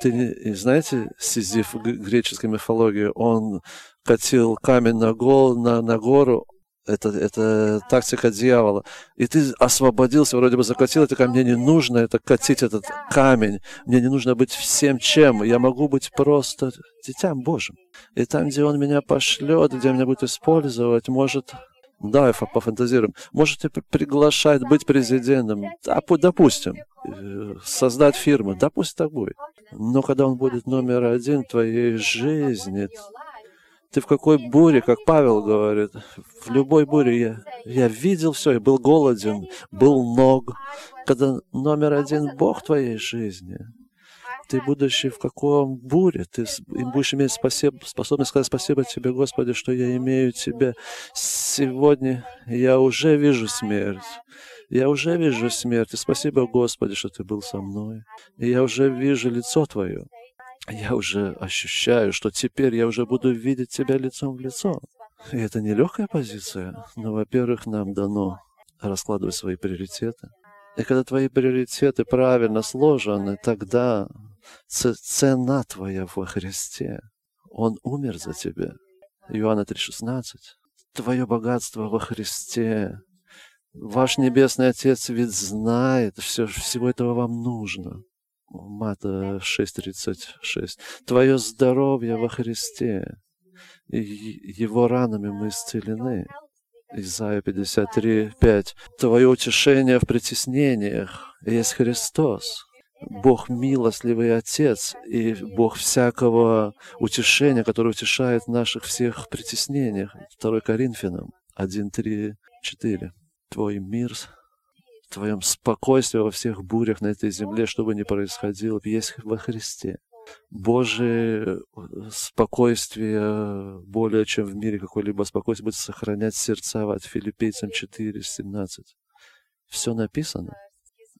Ты, 0.00 0.54
знаете, 0.54 1.10
Сизиф 1.18 1.74
в 1.74 1.82
греческой 1.82 2.48
мифологии, 2.48 3.10
он 3.14 3.60
катил 4.04 4.54
камень 4.54 4.96
на, 4.96 5.12
гол, 5.12 5.58
на, 5.58 5.82
на 5.82 5.98
гору, 5.98 6.46
это, 6.88 7.10
это 7.10 7.80
тактика 7.88 8.30
дьявола. 8.30 8.84
И 9.16 9.26
ты 9.26 9.52
освободился, 9.58 10.36
вроде 10.36 10.56
бы 10.56 10.62
закатил 10.62 11.02
это 11.02 11.16
ко 11.16 11.28
мне 11.28 11.44
не 11.44 11.56
нужно 11.56 11.98
это 11.98 12.18
катить 12.18 12.62
этот 12.62 12.84
камень. 13.10 13.60
Мне 13.86 14.00
не 14.00 14.08
нужно 14.08 14.34
быть 14.34 14.50
всем 14.50 14.98
чем. 14.98 15.42
Я 15.42 15.58
могу 15.58 15.88
быть 15.88 16.10
просто 16.16 16.72
детям 17.06 17.42
Божьим. 17.42 17.76
И 18.14 18.24
там, 18.24 18.48
где 18.48 18.64
Он 18.64 18.78
меня 18.78 19.02
пошлет, 19.02 19.72
где 19.72 19.92
меня 19.92 20.06
будет 20.06 20.22
использовать, 20.22 21.08
может... 21.08 21.52
Да, 22.00 22.32
пофантазируем. 22.32 23.12
Можете 23.32 23.70
приглашать 23.70 24.62
быть 24.62 24.86
президентом. 24.86 25.64
Допустим. 25.84 26.76
Э, 27.04 27.54
создать 27.64 28.14
фирму. 28.14 28.54
Допустим, 28.54 28.96
так 28.96 29.12
будет. 29.12 29.34
Но 29.72 30.02
когда 30.02 30.28
он 30.28 30.36
будет 30.36 30.66
номер 30.66 31.04
один 31.04 31.42
в 31.42 31.48
твоей 31.48 31.96
жизни, 31.96 32.88
ты 33.90 34.00
в 34.00 34.06
какой 34.06 34.38
буре, 34.38 34.82
как 34.82 34.98
Павел 35.06 35.42
говорит, 35.42 35.92
в 36.42 36.50
любой 36.50 36.84
буре 36.84 37.18
я, 37.18 37.42
я 37.64 37.88
видел 37.88 38.32
все, 38.32 38.52
я 38.52 38.60
был 38.60 38.78
голоден, 38.78 39.46
был 39.70 40.14
ног. 40.14 40.54
Когда 41.06 41.38
номер 41.52 41.94
один 41.94 42.36
Бог 42.36 42.62
твоей 42.62 42.98
жизни, 42.98 43.58
Ты, 44.48 44.60
будучи 44.60 45.08
в 45.08 45.18
каком 45.18 45.76
буре, 45.76 46.24
ты 46.30 46.44
будешь 46.66 47.14
иметь 47.14 47.32
спасибо, 47.32 47.78
способность 47.84 48.30
сказать 48.30 48.46
спасибо 48.46 48.84
тебе, 48.84 49.12
Господи, 49.12 49.52
что 49.54 49.72
я 49.72 49.96
имею 49.96 50.32
Тебя. 50.32 50.74
Сегодня 51.14 52.26
я 52.46 52.80
уже 52.80 53.16
вижу 53.16 53.48
смерть. 53.48 54.04
Я 54.70 54.90
уже 54.90 55.16
вижу 55.16 55.48
смерть. 55.48 55.94
И 55.94 55.96
спасибо, 55.96 56.46
Господи, 56.46 56.94
что 56.94 57.08
Ты 57.08 57.24
был 57.24 57.40
со 57.40 57.58
мной. 57.58 58.02
И 58.36 58.50
я 58.50 58.62
уже 58.62 58.90
вижу 58.90 59.30
лицо 59.30 59.64
Твое. 59.64 60.04
Я 60.68 60.94
уже 60.94 61.32
ощущаю, 61.32 62.12
что 62.12 62.30
теперь 62.30 62.74
я 62.74 62.86
уже 62.86 63.06
буду 63.06 63.32
видеть 63.32 63.70
Тебя 63.70 63.96
лицом 63.96 64.36
в 64.36 64.40
лицо. 64.40 64.80
И 65.32 65.36
это 65.36 65.60
не 65.60 65.74
легкая 65.74 66.06
позиция, 66.06 66.84
но, 66.96 67.12
во-первых, 67.12 67.66
нам 67.66 67.92
дано 67.92 68.40
раскладывать 68.80 69.34
свои 69.34 69.56
приоритеты. 69.56 70.28
И 70.76 70.82
когда 70.82 71.02
твои 71.02 71.28
приоритеты 71.28 72.04
правильно 72.04 72.62
сложены, 72.62 73.36
тогда 73.42 74.08
цена 74.68 75.64
твоя 75.64 76.06
во 76.14 76.26
Христе. 76.26 77.00
Он 77.50 77.78
умер 77.82 78.18
за 78.18 78.32
тебя. 78.32 78.74
Иоанна 79.28 79.62
3,16. 79.62 80.22
Твое 80.94 81.26
богатство 81.26 81.88
во 81.88 81.98
Христе. 81.98 83.00
Ваш 83.72 84.18
Небесный 84.18 84.68
Отец 84.68 85.08
ведь 85.08 85.34
знает, 85.34 86.16
все, 86.18 86.46
всего 86.46 86.88
этого 86.88 87.14
вам 87.14 87.42
нужно. 87.42 88.02
Мата 88.50 89.40
6.36. 89.42 90.78
Твое 91.06 91.38
здоровье 91.38 92.16
во 92.16 92.28
Христе. 92.28 93.16
И 93.88 93.98
его 93.98 94.88
ранами 94.88 95.28
мы 95.28 95.48
исцелены. 95.48 96.26
Исайя 96.94 97.42
53, 97.42 98.32
5. 98.40 98.76
Твое 98.98 99.28
утешение 99.28 99.98
в 99.98 100.06
притеснениях 100.06 101.34
есть 101.44 101.74
Христос. 101.74 102.64
Бог 103.00 103.48
милостливый 103.48 104.36
Отец 104.36 104.96
и 105.06 105.34
Бог 105.34 105.76
всякого 105.76 106.74
утешения, 106.98 107.62
который 107.62 107.90
утешает 107.90 108.44
в 108.44 108.50
наших 108.50 108.84
всех 108.84 109.28
притеснениях. 109.28 110.16
2 110.40 110.60
Коринфянам 110.60 111.30
1, 111.54 111.90
3, 111.90 112.34
4. 112.62 113.12
Твой 113.50 113.78
мир, 113.78 114.12
твоем 115.08 115.40
спокойствии 115.42 116.18
во 116.18 116.30
всех 116.30 116.64
бурях 116.64 117.00
на 117.00 117.08
этой 117.08 117.30
земле, 117.30 117.66
что 117.66 117.84
бы 117.84 117.94
ни 117.94 118.02
происходило, 118.02 118.80
есть 118.84 119.14
во 119.22 119.36
Христе. 119.36 119.98
Божие 120.50 121.58
э, 121.58 121.60
спокойствие 122.10 123.80
более 123.86 124.24
чем 124.24 124.44
в 124.44 124.54
мире 124.54 124.78
какое-либо 124.78 125.22
спокойствие 125.22 125.64
будет 125.64 125.74
сохранять 125.74 126.34
сердца 126.34 126.90
от 126.90 127.02
Филиппийцам 127.04 127.70
4, 127.70 128.22
17. 128.22 128.96
Все 129.66 129.94
написано. 129.94 130.54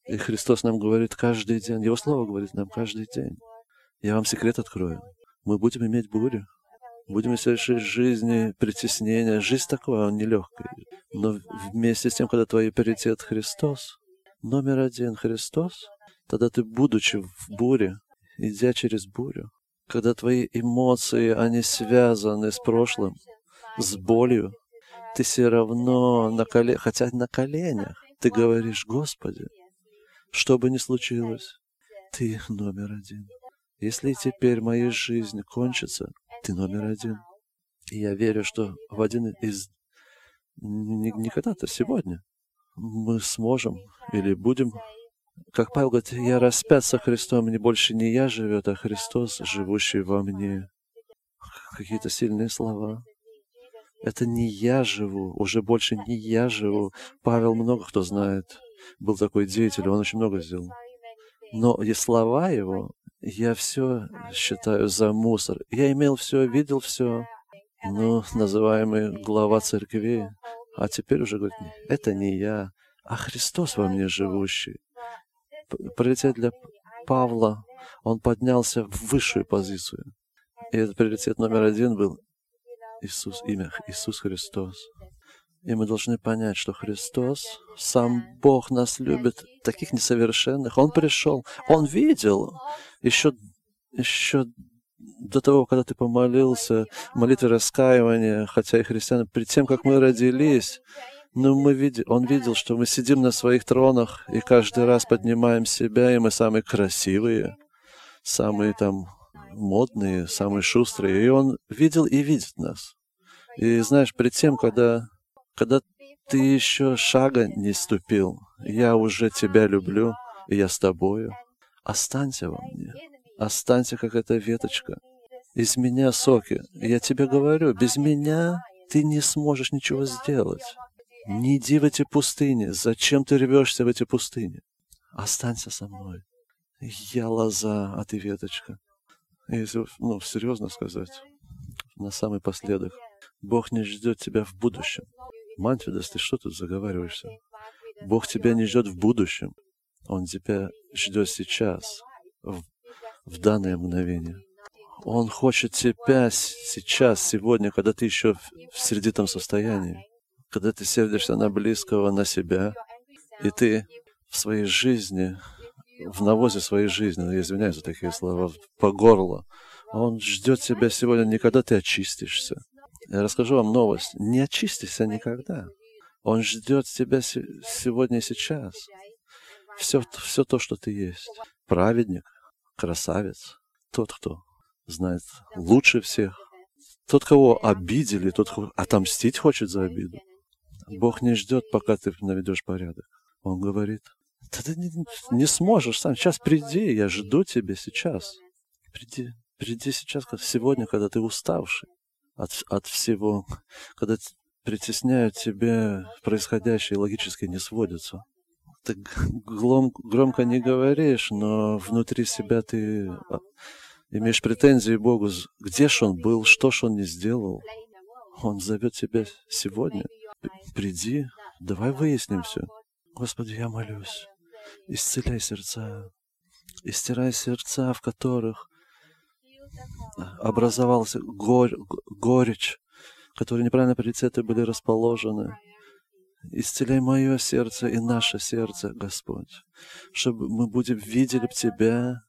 И 0.06 0.16
Христос 0.16 0.62
нам 0.62 0.78
говорит 0.78 1.14
каждый 1.14 1.60
день, 1.60 1.82
Его 1.82 1.96
Слово 1.96 2.26
говорит 2.26 2.54
нам 2.54 2.68
каждый 2.68 3.06
день. 3.14 3.38
Я 4.00 4.14
вам 4.14 4.24
секрет 4.24 4.58
открою. 4.58 5.02
Мы 5.44 5.58
будем 5.58 5.84
иметь 5.86 6.08
бурю. 6.10 6.46
Будем 7.08 7.38
совершить 7.38 7.80
жизни 7.80 8.52
притеснения. 8.58 9.40
Жизнь 9.40 9.64
такая, 9.68 10.08
он 10.08 10.16
нелегкая. 10.16 10.70
Но 11.12 11.38
вместе 11.72 12.10
с 12.10 12.14
тем, 12.14 12.28
когда 12.28 12.44
твой 12.44 12.70
приоритет 12.70 13.22
Христос, 13.22 13.98
номер 14.42 14.80
один 14.80 15.14
Христос, 15.14 15.86
тогда 16.28 16.50
ты, 16.50 16.62
будучи 16.62 17.16
в 17.16 17.48
буре, 17.48 17.96
идя 18.36 18.74
через 18.74 19.06
бурю, 19.06 19.50
когда 19.88 20.12
твои 20.14 20.48
эмоции, 20.52 21.30
они 21.30 21.62
связаны 21.62 22.52
с 22.52 22.58
прошлым, 22.58 23.14
с 23.78 23.96
болью, 23.96 24.52
ты 25.16 25.22
все 25.22 25.48
равно 25.48 26.30
на 26.30 26.44
коленях, 26.44 26.82
хотя 26.82 27.08
на 27.12 27.26
коленях, 27.26 28.04
ты 28.20 28.30
говоришь, 28.30 28.84
Господи, 28.86 29.46
что 30.30 30.58
бы 30.58 30.68
ни 30.68 30.76
случилось, 30.76 31.58
ты 32.12 32.38
номер 32.50 32.92
один. 32.92 33.26
Если 33.80 34.12
теперь 34.12 34.60
моя 34.60 34.90
жизнь 34.90 35.40
кончится, 35.42 36.12
ты 36.42 36.54
номер 36.54 36.86
один. 36.86 37.18
И 37.90 38.00
я 38.00 38.14
верю, 38.14 38.44
что 38.44 38.74
в 38.90 39.00
один 39.00 39.28
из... 39.40 39.68
Не, 40.56 41.30
когда-то, 41.30 41.66
сегодня 41.66 42.22
мы 42.76 43.20
сможем 43.20 43.78
или 44.12 44.34
будем 44.34 44.72
как 45.52 45.72
Павел 45.72 45.90
говорит, 45.90 46.12
я 46.12 46.38
распят 46.38 46.84
со 46.84 46.98
Христом, 46.98 47.48
не 47.48 47.58
больше 47.58 47.94
не 47.94 48.12
я 48.12 48.28
живет, 48.28 48.68
а 48.68 48.74
Христос, 48.74 49.38
живущий 49.44 50.00
во 50.00 50.22
мне. 50.22 50.68
Какие-то 51.76 52.10
сильные 52.10 52.48
слова. 52.48 53.04
Это 54.02 54.26
не 54.26 54.48
я 54.48 54.84
живу, 54.84 55.32
уже 55.36 55.62
больше 55.62 55.96
не 55.96 56.16
я 56.16 56.48
живу. 56.48 56.92
Павел 57.22 57.54
много 57.54 57.84
кто 57.84 58.02
знает. 58.02 58.60
Был 58.98 59.16
такой 59.16 59.46
деятель, 59.46 59.88
он 59.88 60.00
очень 60.00 60.18
много 60.18 60.40
сделал. 60.40 60.70
Но 61.52 61.74
и 61.82 61.92
слова 61.94 62.50
его, 62.50 62.92
я 63.20 63.54
все 63.54 64.08
считаю 64.32 64.88
за 64.88 65.12
мусор. 65.12 65.58
Я 65.70 65.90
имел 65.92 66.16
все, 66.16 66.46
видел 66.46 66.80
все. 66.80 67.24
Ну, 67.84 68.22
называемый 68.34 69.22
глава 69.22 69.60
церкви. 69.60 70.28
А 70.76 70.88
теперь 70.88 71.22
уже 71.22 71.38
говорит, 71.38 71.56
это 71.88 72.14
не 72.14 72.36
я, 72.38 72.70
а 73.04 73.16
Христос 73.16 73.76
во 73.76 73.88
мне 73.88 74.08
живущий 74.08 74.80
приоритет 75.96 76.34
для 76.34 76.50
Павла, 77.06 77.64
он 78.02 78.20
поднялся 78.20 78.84
в 78.84 79.12
высшую 79.12 79.44
позицию. 79.44 80.12
И 80.72 80.76
этот 80.76 80.96
приоритет 80.96 81.38
номер 81.38 81.62
один 81.62 81.96
был 81.96 82.18
Иисус, 83.00 83.42
имя 83.46 83.70
Иисус 83.86 84.20
Христос. 84.20 84.76
И 85.62 85.74
мы 85.74 85.86
должны 85.86 86.18
понять, 86.18 86.56
что 86.56 86.72
Христос, 86.72 87.60
сам 87.76 88.24
Бог 88.40 88.70
нас 88.70 89.00
любит, 89.00 89.44
таких 89.64 89.92
несовершенных. 89.92 90.78
Он 90.78 90.90
пришел, 90.90 91.44
Он 91.68 91.84
видел 91.84 92.52
еще, 93.02 93.32
еще 93.92 94.46
до 94.98 95.40
того, 95.40 95.66
когда 95.66 95.84
ты 95.84 95.94
помолился, 95.94 96.86
молитвы 97.14 97.48
раскаивания, 97.48 98.46
хотя 98.46 98.78
и 98.78 98.82
христиане, 98.82 99.26
перед 99.26 99.48
тем, 99.48 99.66
как 99.66 99.84
мы 99.84 100.00
родились, 100.00 100.80
но 101.34 101.54
мы 101.54 101.74
види, 101.74 102.02
он 102.06 102.24
видел, 102.24 102.54
что 102.54 102.76
мы 102.76 102.86
сидим 102.86 103.22
на 103.22 103.30
своих 103.30 103.64
тронах 103.64 104.24
и 104.28 104.40
каждый 104.40 104.84
раз 104.84 105.04
поднимаем 105.04 105.66
себя, 105.66 106.14
и 106.14 106.18
мы 106.18 106.30
самые 106.30 106.62
красивые, 106.62 107.56
самые 108.22 108.74
там 108.74 109.06
модные, 109.52 110.26
самые 110.26 110.62
шустрые. 110.62 111.24
И 111.24 111.28
он 111.28 111.58
видел 111.68 112.06
и 112.06 112.18
видит 112.18 112.56
нас. 112.56 112.94
И 113.56 113.80
знаешь, 113.80 114.14
перед 114.14 114.32
тем, 114.32 114.56
когда, 114.56 115.08
когда 115.58 115.80
ты 116.28 116.38
еще 116.38 116.96
шага 116.96 117.48
не 117.48 117.72
ступил, 117.72 118.38
я 118.60 118.94
уже 118.96 119.28
тебя 119.28 119.66
люблю, 119.66 120.14
и 120.46 120.54
я 120.54 120.68
с 120.68 120.78
тобою. 120.78 121.32
Останься 121.82 122.48
во 122.48 122.62
мне. 122.62 122.94
Останься, 123.38 123.96
как 123.96 124.14
эта 124.14 124.36
веточка. 124.36 124.98
Из 125.54 125.76
меня 125.76 126.12
соки. 126.12 126.62
Я 126.74 127.00
тебе 127.00 127.26
говорю, 127.26 127.74
без 127.74 127.96
меня 127.96 128.62
ты 128.88 129.02
не 129.02 129.20
сможешь 129.20 129.72
ничего 129.72 130.06
сделать. 130.06 130.62
Не 131.26 131.56
иди 131.56 131.80
в 131.80 131.84
эти 131.84 132.04
пустыни. 132.08 132.66
Зачем 132.66 133.24
ты 133.24 133.36
рвешься 133.36 133.84
в 133.84 133.88
эти 133.88 134.04
пустыни? 134.04 134.60
Останься 135.12 135.70
со 135.70 135.88
мной. 135.88 136.22
Я 137.12 137.28
лоза, 137.28 137.94
а 137.94 138.04
ты 138.04 138.18
веточка. 138.18 138.78
Если, 139.48 139.84
ну, 139.98 140.20
серьезно 140.20 140.68
сказать, 140.68 141.22
на 141.96 142.12
самый 142.12 142.40
последок, 142.40 142.92
Бог 143.42 143.72
не 143.72 143.82
ждет 143.82 144.18
тебя 144.18 144.44
в 144.44 144.54
будущем. 144.54 145.04
Мантвидас, 145.58 146.10
ты 146.10 146.18
что 146.18 146.36
тут 146.36 146.56
заговариваешься? 146.56 147.28
Бог 148.02 148.26
тебя 148.26 148.54
не 148.54 148.64
ждет 148.64 148.86
в 148.86 148.96
будущем. 148.96 149.52
Он 150.06 150.24
тебя 150.24 150.70
ждет 150.94 151.28
сейчас, 151.28 152.00
в, 152.42 152.62
в 153.24 153.38
данное 153.38 153.76
мгновение. 153.76 154.36
Он 155.04 155.28
хочет 155.28 155.72
тебя 155.72 156.30
сейчас, 156.30 157.22
сегодня, 157.22 157.70
когда 157.70 157.92
ты 157.92 158.04
еще 158.04 158.34
в 158.72 158.78
сердитом 158.78 159.26
состоянии 159.26 160.04
когда 160.50 160.72
ты 160.72 160.84
сердишься 160.84 161.36
на 161.36 161.50
близкого, 161.50 162.10
на 162.10 162.24
себя, 162.24 162.74
и 163.42 163.50
ты 163.50 163.86
в 164.28 164.36
своей 164.36 164.64
жизни, 164.64 165.36
в 166.06 166.22
навозе 166.22 166.60
своей 166.60 166.88
жизни, 166.88 167.34
я 167.34 167.40
извиняюсь 167.40 167.76
за 167.76 167.82
такие 167.82 168.12
слова, 168.12 168.50
по 168.78 168.92
горло, 168.92 169.44
он 169.92 170.20
ждет 170.20 170.60
тебя 170.60 170.90
сегодня 170.90 171.24
не 171.24 171.38
когда 171.38 171.62
ты 171.62 171.76
очистишься. 171.76 172.56
Я 173.08 173.22
расскажу 173.22 173.56
вам 173.56 173.72
новость. 173.72 174.14
Не 174.14 174.40
очистишься 174.40 175.06
никогда. 175.06 175.66
Он 176.22 176.42
ждет 176.42 176.84
тебя 176.84 177.22
сегодня 177.22 178.18
и 178.18 178.22
сейчас. 178.22 178.74
Все, 179.78 180.02
все 180.12 180.44
то, 180.44 180.58
что 180.58 180.76
ты 180.76 180.90
есть. 180.90 181.28
Праведник, 181.66 182.24
красавец, 182.76 183.56
тот, 183.92 184.12
кто 184.12 184.42
знает 184.86 185.22
лучше 185.56 186.00
всех, 186.00 186.38
тот, 187.06 187.24
кого 187.24 187.64
обидели, 187.64 188.30
тот, 188.30 188.50
кто 188.50 188.72
отомстить 188.76 189.38
хочет 189.38 189.70
за 189.70 189.84
обиду. 189.84 190.18
Бог 190.88 191.22
не 191.22 191.34
ждет, 191.34 191.64
пока 191.70 191.96
ты 191.96 192.12
наведешь 192.20 192.64
порядок. 192.64 193.06
Он 193.42 193.60
говорит, 193.60 194.02
да 194.52 194.58
ты 194.62 194.74
не, 194.76 194.90
не 195.30 195.46
сможешь 195.46 196.00
сам. 196.00 196.14
Сейчас 196.14 196.38
приди, 196.38 196.92
я 196.92 197.08
жду 197.08 197.44
тебя 197.44 197.74
сейчас. 197.74 198.34
Приди, 198.92 199.30
приди 199.56 199.92
сейчас, 199.92 200.24
сегодня, 200.40 200.86
когда 200.86 201.08
ты 201.08 201.20
уставший 201.20 201.88
от, 202.38 202.62
от 202.68 202.86
всего, 202.86 203.46
когда 203.96 204.16
притесняют 204.62 205.34
тебя 205.34 206.04
происходящее 206.22 206.98
логически 206.98 207.44
не 207.46 207.58
сводится. 207.58 208.22
ты 208.84 208.96
громко 209.44 210.44
не 210.44 210.60
говоришь, 210.60 211.30
но 211.30 211.78
внутри 211.78 212.24
себя 212.24 212.62
ты 212.62 213.08
а, 213.08 213.38
имеешь 214.10 214.40
претензии 214.40 214.96
Богу. 214.96 215.28
Где 215.60 215.88
ж 215.88 216.02
он 216.02 216.16
был, 216.16 216.44
что 216.44 216.70
ж 216.70 216.84
он 216.84 216.94
не 216.94 217.04
сделал? 217.04 217.60
Он 218.40 218.60
зовет 218.60 218.92
тебя 218.92 219.26
сегодня. 219.48 220.04
Приди, 220.74 221.26
давай 221.60 221.90
выясним 221.90 222.42
все. 222.42 222.62
Господи, 223.14 223.54
я 223.54 223.68
молюсь. 223.68 224.28
Исцеляй 224.86 225.40
сердца. 225.40 226.10
И 226.84 226.92
стирай 226.92 227.32
сердца, 227.32 227.92
в 227.92 228.00
которых 228.00 228.68
образовался 230.40 231.20
горь, 231.20 231.74
горечь, 232.06 232.78
которые 233.36 233.64
неправильно 233.64 233.94
рецепту 233.98 234.44
были 234.44 234.60
расположены. 234.60 235.56
Исцеляй 236.52 237.00
мое 237.00 237.36
сердце 237.38 237.88
и 237.88 237.98
наше 237.98 238.38
сердце, 238.38 238.92
Господь, 238.94 239.64
чтобы 240.12 240.48
мы 240.48 240.68
будем 240.68 240.96
видели 240.96 241.42
бы 241.42 241.48
Тебя 241.48 242.22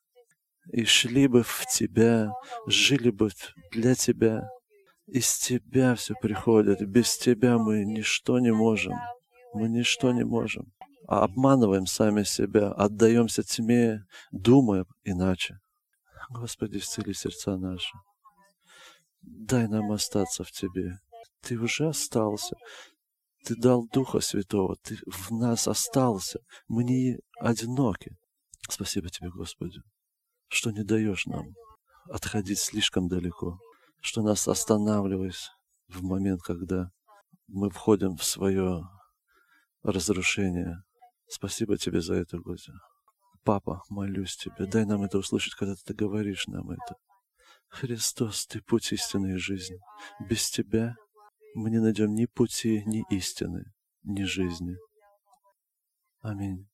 и 0.72 0.84
шли 0.84 1.28
бы 1.28 1.44
в 1.44 1.66
Тебя, 1.72 2.32
жили 2.68 3.12
бы 3.12 3.30
для 3.72 3.96
Тебя. 3.96 4.50
Из 5.08 5.38
Тебя 5.38 5.96
все 5.96 6.14
приходит. 6.22 6.88
Без 6.88 7.18
Тебя 7.18 7.58
мы 7.58 7.86
ничто 7.86 8.40
не 8.40 8.52
можем. 8.52 8.94
Мы 9.54 9.70
ничто 9.70 10.12
не 10.12 10.24
можем. 10.24 10.72
А 11.08 11.24
обманываем 11.24 11.88
сами 11.88 12.24
себя, 12.24 12.72
отдаемся 12.72 13.42
тьме, 13.42 14.06
думая 14.32 14.86
иначе. 15.04 15.60
Господи, 16.30 16.78
исцели 16.78 17.14
сердца 17.14 17.58
наши. 17.58 17.98
Дай 19.22 19.68
нам 19.68 19.92
остаться 19.92 20.44
в 20.44 20.52
Тебе. 20.52 21.00
Ты 21.42 21.58
уже 21.60 21.90
остался. 21.90 22.56
Ты 23.46 23.56
дал 23.56 23.88
Духа 23.88 24.20
Святого, 24.20 24.76
Ты 24.84 25.00
в 25.08 25.32
нас 25.32 25.68
остался. 25.68 26.40
Мы 26.68 26.84
не 26.84 27.18
одиноки. 27.40 28.16
Спасибо 28.70 29.10
Тебе, 29.10 29.30
Господи, 29.32 29.82
что 30.50 30.70
не 30.72 30.84
даешь 30.84 31.26
нам 31.26 31.56
отходить 32.12 32.60
слишком 32.60 33.08
далеко, 33.08 33.60
что 34.02 34.22
нас 34.22 34.48
останавливаешь 34.48 35.50
в 35.88 36.04
момент, 36.04 36.44
когда 36.44 36.92
мы 37.48 37.72
входим 37.72 38.16
в 38.18 38.24
свое 38.24 38.84
разрушение. 39.82 40.84
Спасибо 41.28 41.78
Тебе 41.78 42.02
за 42.02 42.16
это, 42.16 42.38
Господи. 42.38 42.78
Папа, 43.50 43.82
молюсь 43.90 44.38
Тебя, 44.38 44.68
дай 44.68 44.86
нам 44.86 45.02
это 45.02 45.18
услышать, 45.18 45.56
когда 45.56 45.74
Ты 45.74 45.96
говоришь 45.96 46.46
нам 46.46 46.70
это. 46.70 46.98
Христос, 47.68 48.46
Ты 48.46 48.62
путь 48.62 48.92
истины 48.92 49.34
и 49.34 49.38
жизни. 49.38 49.80
Без 50.20 50.52
Тебя 50.52 50.96
мы 51.56 51.72
не 51.72 51.80
найдем 51.80 52.14
ни 52.14 52.28
пути, 52.28 52.84
ни 52.86 53.04
истины, 53.10 53.64
ни 54.04 54.22
жизни. 54.22 54.78
Аминь. 56.22 56.69